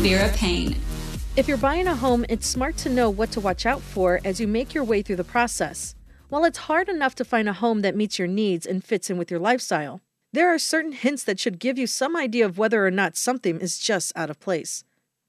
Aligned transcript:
Vera 0.00 0.30
Paine. 0.32 0.74
If 1.36 1.46
you're 1.46 1.58
buying 1.58 1.86
a 1.86 1.94
home, 1.94 2.24
it's 2.30 2.46
smart 2.46 2.78
to 2.78 2.88
know 2.88 3.10
what 3.10 3.30
to 3.32 3.40
watch 3.40 3.66
out 3.66 3.82
for 3.82 4.18
as 4.24 4.40
you 4.40 4.48
make 4.48 4.72
your 4.72 4.82
way 4.82 5.02
through 5.02 5.16
the 5.16 5.24
process. 5.24 5.94
While 6.30 6.46
it's 6.46 6.56
hard 6.56 6.88
enough 6.88 7.14
to 7.16 7.24
find 7.24 7.46
a 7.50 7.52
home 7.52 7.82
that 7.82 7.94
meets 7.94 8.18
your 8.18 8.26
needs 8.26 8.64
and 8.64 8.82
fits 8.82 9.10
in 9.10 9.18
with 9.18 9.30
your 9.30 9.40
lifestyle, 9.40 10.00
there 10.32 10.48
are 10.48 10.58
certain 10.58 10.92
hints 10.92 11.22
that 11.24 11.38
should 11.38 11.58
give 11.58 11.76
you 11.76 11.86
some 11.86 12.16
idea 12.16 12.46
of 12.46 12.56
whether 12.56 12.86
or 12.86 12.90
not 12.90 13.16
something 13.16 13.60
is 13.60 13.78
just 13.78 14.12
out 14.16 14.30
of 14.30 14.40
place. 14.40 14.84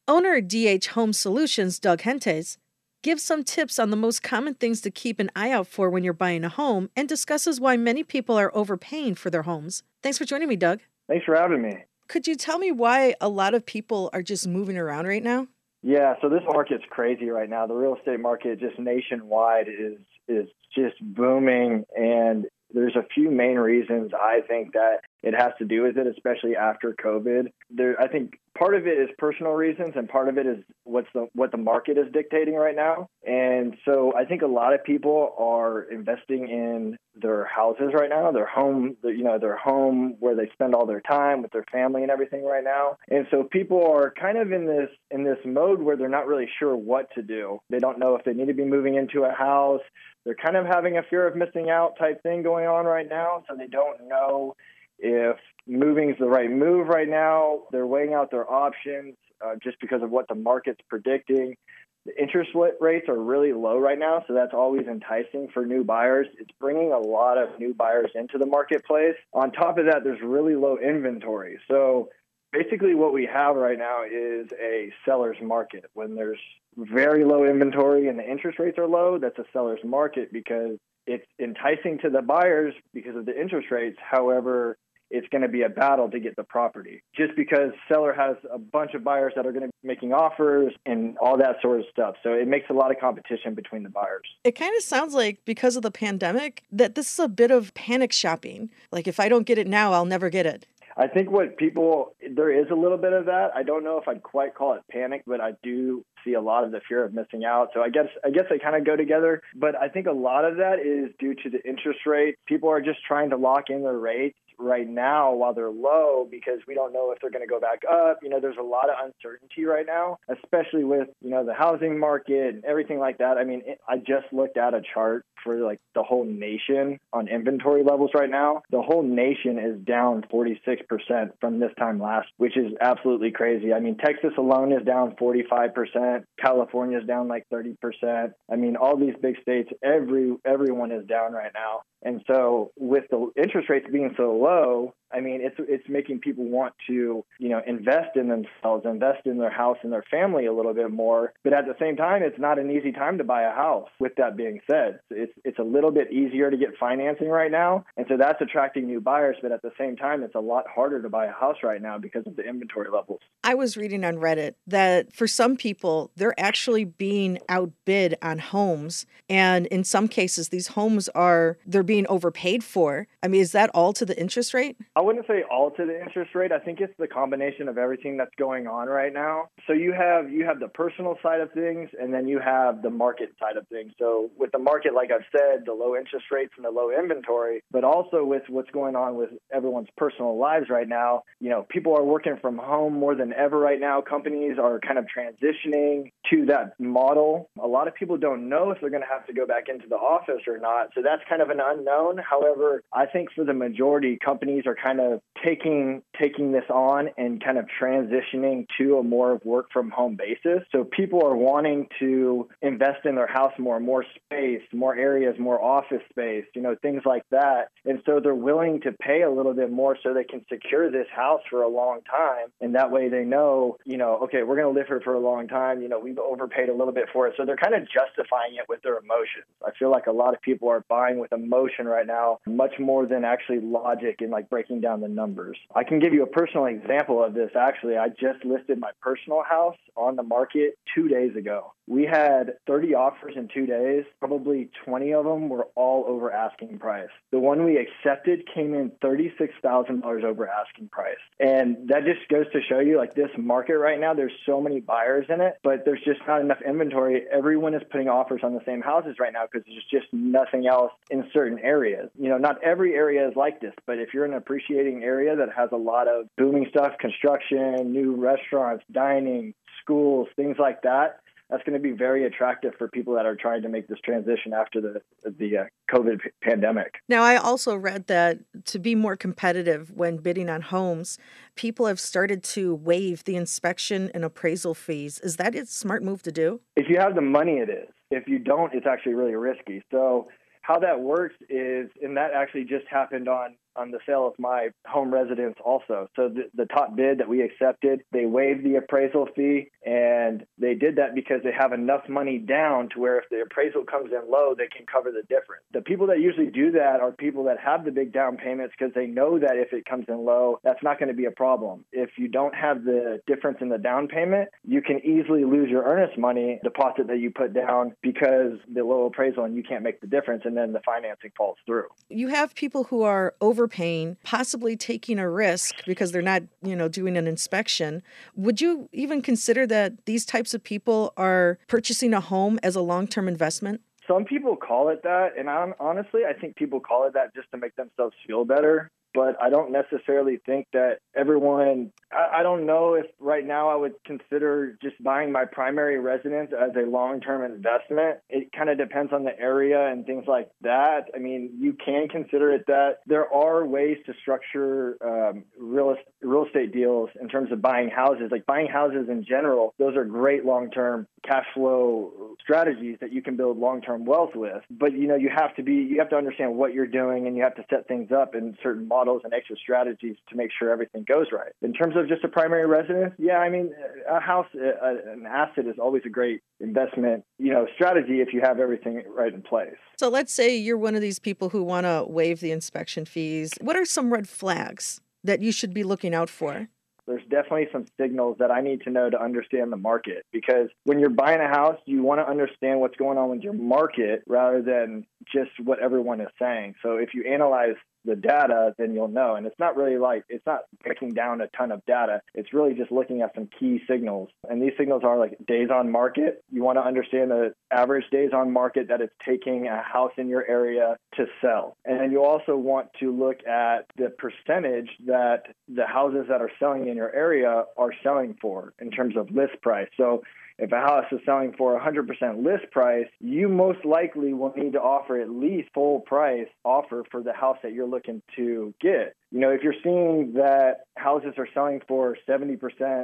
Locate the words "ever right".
193.34-193.80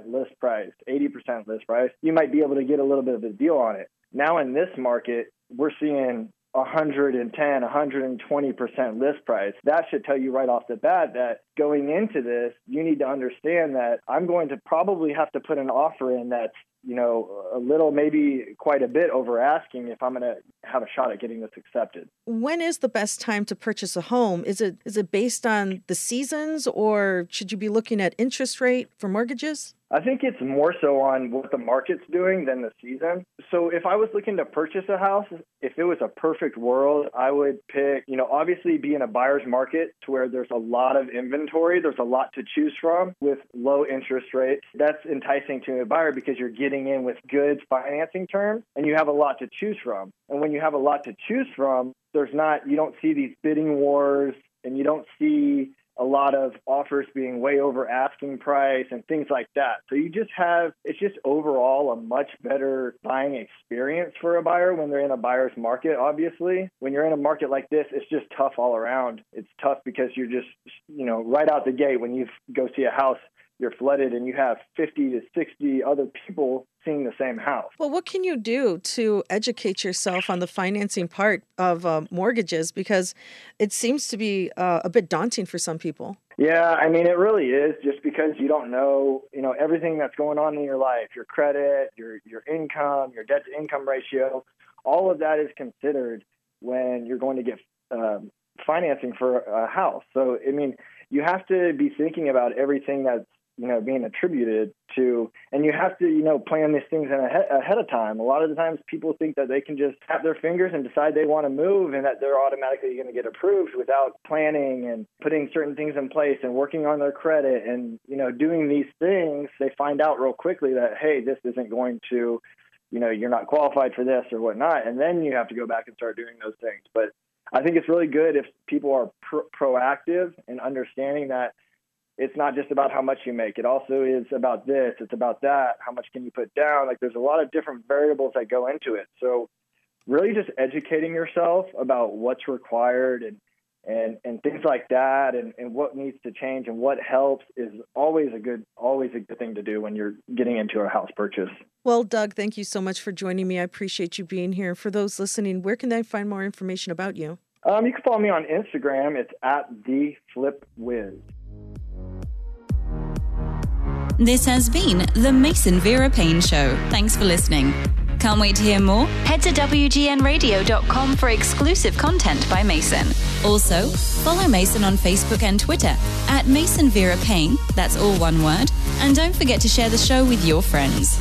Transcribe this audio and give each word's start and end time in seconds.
list 0.05 0.39
price, 0.39 0.69
80% 0.87 1.47
list 1.47 1.65
price, 1.65 1.89
you 2.03 2.13
might 2.13 2.31
be 2.31 2.41
able 2.41 2.55
to 2.55 2.63
get 2.63 2.77
a 2.77 2.83
little 2.83 3.03
bit 3.03 3.15
of 3.15 3.23
a 3.23 3.29
deal 3.29 3.55
on 3.55 3.75
it. 3.75 3.89
Now 4.13 4.37
in 4.37 4.53
this 4.53 4.69
market, 4.77 5.33
we're 5.49 5.71
seeing 5.79 6.31
110, 6.51 7.61
120% 7.61 8.99
list 8.99 9.25
price. 9.25 9.53
That 9.63 9.85
should 9.89 10.03
tell 10.03 10.17
you 10.17 10.31
right 10.31 10.49
off 10.49 10.63
the 10.67 10.75
bat 10.75 11.13
that 11.13 11.41
going 11.57 11.89
into 11.89 12.21
this, 12.21 12.53
you 12.67 12.83
need 12.83 12.99
to 12.99 13.07
understand 13.07 13.75
that 13.75 13.99
I'm 14.07 14.27
going 14.27 14.49
to 14.49 14.57
probably 14.65 15.13
have 15.13 15.31
to 15.31 15.39
put 15.39 15.57
an 15.57 15.69
offer 15.69 16.15
in 16.15 16.29
that's 16.29 16.53
you 16.87 16.95
know, 16.95 17.45
a 17.53 17.59
little, 17.59 17.91
maybe 17.91 18.55
quite 18.57 18.81
a 18.81 18.87
bit 18.87 19.09
over 19.09 19.41
asking 19.41 19.89
if 19.89 20.01
I'm 20.01 20.13
going 20.13 20.23
to 20.23 20.37
have 20.63 20.83
a 20.83 20.87
shot 20.95 21.11
at 21.11 21.19
getting 21.19 21.41
this 21.41 21.51
accepted. 21.57 22.07
When 22.25 22.61
is 22.61 22.77
the 22.77 22.87
best 22.87 23.19
time 23.19 23.43
to 23.45 23.55
purchase 23.55 23.97
a 23.97 24.01
home? 24.01 24.45
Is 24.45 24.61
it 24.61 24.77
is 24.85 24.95
it 24.95 25.11
based 25.11 25.45
on 25.45 25.83
the 25.87 25.95
seasons, 25.95 26.65
or 26.65 27.27
should 27.29 27.51
you 27.51 27.57
be 27.57 27.67
looking 27.67 27.99
at 27.99 28.15
interest 28.17 28.61
rate 28.61 28.89
for 28.97 29.09
mortgages? 29.09 29.75
I 29.89 30.01
think 30.01 30.21
it's 30.23 30.41
more 30.41 30.75
so 30.81 30.99
on 30.99 31.31
what 31.31 31.49
the 31.49 31.57
market's 31.57 32.03
doing 32.11 32.43
than 32.43 32.61
the 32.61 32.71
season. 32.81 33.25
So 33.51 33.69
if 33.69 33.85
I 33.85 33.95
was 33.95 34.09
looking 34.13 34.35
to 34.37 34.43
purchase 34.43 34.83
a 34.89 34.97
house, 34.97 35.27
if 35.61 35.73
it 35.77 35.85
was 35.85 35.99
a 36.01 36.09
perfect 36.09 36.57
world, 36.57 37.07
I 37.17 37.31
would 37.31 37.65
pick, 37.67 38.03
you 38.05 38.17
know, 38.17 38.27
obviously 38.29 38.77
be 38.77 38.95
in 38.95 39.01
a 39.01 39.07
buyer's 39.07 39.43
market 39.47 39.95
to 40.03 40.11
where 40.11 40.27
there's 40.27 40.51
a 40.51 40.57
lot 40.57 40.97
of 40.97 41.07
inventory, 41.09 41.81
there's 41.81 41.99
a 41.99 42.03
lot 42.03 42.33
to 42.33 42.43
choose 42.53 42.73
from 42.81 43.13
with 43.21 43.39
low 43.53 43.85
interest 43.85 44.33
rates. 44.33 44.65
That's 44.75 45.03
enticing 45.09 45.61
to 45.67 45.79
a 45.81 45.85
buyer 45.85 46.11
because 46.11 46.37
you're 46.37 46.49
getting 46.49 46.76
in 46.85 47.03
with 47.03 47.17
good 47.27 47.61
financing 47.67 48.27
terms 48.27 48.63
and 48.75 48.85
you 48.85 48.93
have 48.93 49.07
a 49.07 49.11
lot 49.11 49.39
to 49.39 49.47
choose 49.51 49.77
from. 49.83 50.11
And 50.29 50.39
when 50.39 50.51
you 50.51 50.61
have 50.61 50.75
a 50.75 50.77
lot 50.77 51.05
to 51.05 51.15
choose 51.27 51.47
from, 51.55 51.93
there's 52.13 52.33
not 52.33 52.69
you 52.69 52.75
don't 52.75 52.93
see 53.01 53.13
these 53.13 53.33
bidding 53.41 53.77
wars 53.77 54.35
and 54.63 54.77
you 54.77 54.83
don't 54.83 55.07
see 55.17 55.71
a 55.99 56.03
lot 56.03 56.35
of 56.35 56.53
offers 56.65 57.07
being 57.13 57.39
way 57.39 57.59
over 57.59 57.89
asking 57.89 58.37
price 58.37 58.85
and 58.91 59.05
things 59.07 59.27
like 59.29 59.47
that. 59.55 59.77
So 59.89 59.95
you 59.95 60.09
just 60.09 60.29
have, 60.35 60.71
it's 60.85 60.99
just 60.99 61.15
overall 61.23 61.91
a 61.91 61.95
much 61.95 62.29
better 62.43 62.95
buying 63.03 63.35
experience 63.35 64.13
for 64.21 64.37
a 64.37 64.43
buyer 64.43 64.73
when 64.73 64.89
they're 64.89 65.05
in 65.05 65.11
a 65.11 65.17
buyer's 65.17 65.55
market, 65.57 65.97
obviously. 65.97 66.69
When 66.79 66.93
you're 66.93 67.05
in 67.05 67.13
a 67.13 67.17
market 67.17 67.49
like 67.49 67.69
this, 67.69 67.85
it's 67.91 68.09
just 68.09 68.25
tough 68.35 68.53
all 68.57 68.75
around. 68.75 69.21
It's 69.33 69.49
tough 69.61 69.79
because 69.83 70.09
you're 70.15 70.27
just, 70.27 70.47
you 70.87 71.05
know, 71.05 71.23
right 71.23 71.49
out 71.49 71.65
the 71.65 71.71
gate 71.71 71.99
when 71.99 72.13
you 72.13 72.27
go 72.53 72.69
see 72.75 72.83
a 72.83 72.91
house, 72.91 73.19
you're 73.59 73.71
flooded 73.71 74.13
and 74.13 74.27
you 74.27 74.33
have 74.33 74.57
50 74.75 75.11
to 75.11 75.21
60 75.35 75.83
other 75.83 76.07
people 76.27 76.67
seeing 76.85 77.03
the 77.03 77.13
same 77.19 77.37
house. 77.37 77.71
Well, 77.79 77.89
what 77.89 78.05
can 78.05 78.23
you 78.23 78.37
do 78.37 78.77
to 78.79 79.23
educate 79.29 79.83
yourself 79.83 80.29
on 80.29 80.39
the 80.39 80.47
financing 80.47 81.07
part 81.07 81.43
of 81.57 81.85
uh, 81.85 82.01
mortgages? 82.11 82.71
Because 82.71 83.15
it 83.59 83.73
seems 83.73 84.07
to 84.09 84.17
be 84.17 84.51
uh, 84.57 84.81
a 84.83 84.89
bit 84.89 85.09
daunting 85.09 85.45
for 85.45 85.57
some 85.57 85.79
people. 85.79 86.17
Yeah, 86.37 86.73
I 86.73 86.87
mean, 86.87 87.07
it 87.07 87.17
really 87.17 87.47
is 87.47 87.73
just 87.83 88.03
because 88.03 88.31
you 88.37 88.47
don't 88.47 88.69
know, 88.69 89.23
you 89.33 89.41
know, 89.41 89.55
everything 89.59 89.97
that's 89.97 90.15
going 90.15 90.37
on 90.37 90.55
in 90.55 90.63
your 90.63 90.77
life, 90.77 91.07
your 91.15 91.25
credit, 91.25 91.89
your, 91.97 92.19
your 92.25 92.43
income, 92.47 93.11
your 93.13 93.23
debt 93.23 93.41
to 93.45 93.59
income 93.59 93.89
ratio, 93.89 94.45
all 94.85 95.09
of 95.09 95.19
that 95.19 95.39
is 95.39 95.49
considered 95.57 96.23
when 96.59 97.05
you're 97.07 97.17
going 97.17 97.37
to 97.37 97.43
get 97.43 97.59
um, 97.91 98.31
financing 98.65 99.13
for 99.17 99.39
a 99.39 99.67
house. 99.67 100.03
So, 100.13 100.37
I 100.47 100.51
mean, 100.51 100.75
you 101.09 101.23
have 101.23 101.45
to 101.47 101.73
be 101.73 101.89
thinking 101.89 102.29
about 102.29 102.57
everything 102.57 103.03
that's 103.03 103.25
you 103.57 103.67
know 103.67 103.81
being 103.81 104.03
attributed 104.03 104.73
to 104.95 105.31
and 105.51 105.65
you 105.65 105.71
have 105.71 105.97
to 105.97 106.07
you 106.07 106.23
know 106.23 106.39
plan 106.39 106.73
these 106.73 106.83
things 106.89 107.07
in 107.07 107.19
ahead, 107.19 107.45
ahead 107.51 107.77
of 107.77 107.89
time. 107.89 108.19
A 108.19 108.23
lot 108.23 108.43
of 108.43 108.49
the 108.49 108.55
times 108.55 108.79
people 108.87 109.13
think 109.17 109.35
that 109.35 109.47
they 109.47 109.61
can 109.61 109.77
just 109.77 109.97
tap 110.07 110.23
their 110.23 110.35
fingers 110.35 110.71
and 110.73 110.87
decide 110.87 111.15
they 111.15 111.25
want 111.25 111.45
to 111.45 111.49
move 111.49 111.93
and 111.93 112.05
that 112.05 112.19
they're 112.21 112.39
automatically 112.39 112.95
going 112.95 113.07
to 113.07 113.13
get 113.13 113.25
approved 113.25 113.71
without 113.75 114.19
planning 114.25 114.89
and 114.89 115.07
putting 115.21 115.49
certain 115.53 115.75
things 115.75 115.95
in 115.97 116.09
place 116.09 116.37
and 116.43 116.53
working 116.53 116.85
on 116.85 116.99
their 116.99 117.11
credit 117.11 117.63
and 117.67 117.99
you 118.07 118.17
know 118.17 118.31
doing 118.31 118.69
these 118.69 118.87
things. 118.99 119.49
They 119.59 119.71
find 119.77 120.01
out 120.01 120.19
real 120.19 120.33
quickly 120.33 120.73
that 120.73 120.97
hey 120.99 121.23
this 121.23 121.39
isn't 121.43 121.69
going 121.69 121.99
to 122.09 122.41
you 122.91 122.99
know 122.99 123.09
you're 123.09 123.29
not 123.29 123.47
qualified 123.47 123.93
for 123.93 124.03
this 124.03 124.25
or 124.31 124.39
whatnot 124.39 124.87
and 124.87 124.99
then 124.99 125.23
you 125.23 125.35
have 125.35 125.49
to 125.49 125.55
go 125.55 125.65
back 125.65 125.85
and 125.87 125.95
start 125.95 126.15
doing 126.15 126.35
those 126.41 126.55
things. 126.61 126.81
But 126.93 127.09
I 127.53 127.61
think 127.61 127.77
it's 127.77 127.87
really 127.89 128.07
good 128.07 128.35
if 128.35 128.45
people 128.67 128.93
are 128.93 129.09
pro- 129.21 129.47
proactive 129.57 130.33
in 130.47 130.59
understanding 130.59 131.29
that 131.29 131.53
it's 132.17 132.35
not 132.35 132.55
just 132.55 132.71
about 132.71 132.91
how 132.91 133.01
much 133.01 133.19
you 133.25 133.33
make. 133.33 133.57
It 133.57 133.65
also 133.65 134.03
is 134.03 134.25
about 134.33 134.65
this. 134.65 134.93
It's 134.99 135.13
about 135.13 135.41
that. 135.41 135.77
How 135.79 135.91
much 135.91 136.07
can 136.11 136.23
you 136.23 136.31
put 136.31 136.53
down? 136.55 136.87
Like 136.87 136.99
there's 136.99 137.15
a 137.15 137.19
lot 137.19 137.41
of 137.41 137.51
different 137.51 137.87
variables 137.87 138.33
that 138.35 138.49
go 138.49 138.67
into 138.67 138.95
it. 138.95 139.07
So 139.21 139.49
really 140.07 140.33
just 140.33 140.49
educating 140.57 141.13
yourself 141.13 141.67
about 141.79 142.15
what's 142.15 142.47
required 142.47 143.23
and 143.23 143.37
and 143.85 144.17
and 144.25 144.41
things 144.41 144.61
like 144.65 144.89
that 144.89 145.33
and, 145.33 145.53
and 145.57 145.73
what 145.73 145.95
needs 145.95 146.17
to 146.23 146.31
change 146.31 146.67
and 146.67 146.77
what 146.77 146.97
helps 146.99 147.45
is 147.55 147.69
always 147.95 148.29
a 148.35 148.39
good 148.39 148.65
always 148.75 149.11
a 149.15 149.19
good 149.19 149.39
thing 149.39 149.55
to 149.55 149.61
do 149.61 149.79
when 149.79 149.95
you're 149.95 150.15
getting 150.35 150.57
into 150.57 150.79
a 150.79 150.89
house 150.89 151.09
purchase. 151.15 151.49
Well, 151.83 152.03
Doug, 152.03 152.33
thank 152.33 152.57
you 152.57 152.63
so 152.63 152.81
much 152.81 152.99
for 152.99 153.11
joining 153.11 153.47
me. 153.47 153.59
I 153.59 153.63
appreciate 153.63 154.17
you 154.17 154.25
being 154.25 154.53
here. 154.53 154.75
For 154.75 154.91
those 154.91 155.19
listening, 155.19 155.61
where 155.61 155.75
can 155.75 155.89
they 155.89 156.03
find 156.03 156.27
more 156.29 156.43
information 156.43 156.91
about 156.91 157.15
you? 157.15 157.37
Um, 157.63 157.85
you 157.85 157.93
can 157.93 158.01
follow 158.01 158.19
me 158.19 158.29
on 158.29 158.43
Instagram. 158.43 159.15
It's 159.15 159.31
at 159.43 159.69
the 159.85 160.15
Flip 160.33 160.65
Wiz. 160.77 161.13
This 164.19 164.45
has 164.45 164.67
been 164.67 165.05
the 165.13 165.31
Mason 165.31 165.79
Vera 165.79 166.09
Paine 166.09 166.41
Show. 166.41 166.75
Thanks 166.89 167.15
for 167.15 167.23
listening. 167.23 167.71
Can't 168.19 168.39
wait 168.39 168.55
to 168.55 168.63
hear 168.63 168.79
more? 168.79 169.05
Head 169.25 169.43
to 169.43 169.51
WGNradio.com 169.51 171.15
for 171.15 171.29
exclusive 171.29 171.95
content 171.99 172.49
by 172.49 172.63
Mason. 172.63 173.05
Also, 173.45 173.87
follow 173.89 174.47
Mason 174.47 174.83
on 174.83 174.97
Facebook 174.97 175.43
and 175.43 175.59
Twitter 175.59 175.95
at 176.29 176.47
Mason 176.47 176.89
Vera 176.89 177.15
Paine, 177.17 177.57
that's 177.75 177.95
all 177.95 178.15
one 178.17 178.43
word, 178.43 178.71
and 179.01 179.15
don't 179.15 179.35
forget 179.35 179.61
to 179.61 179.67
share 179.67 179.89
the 179.89 179.99
show 179.99 180.25
with 180.25 180.43
your 180.43 180.63
friends. 180.63 181.19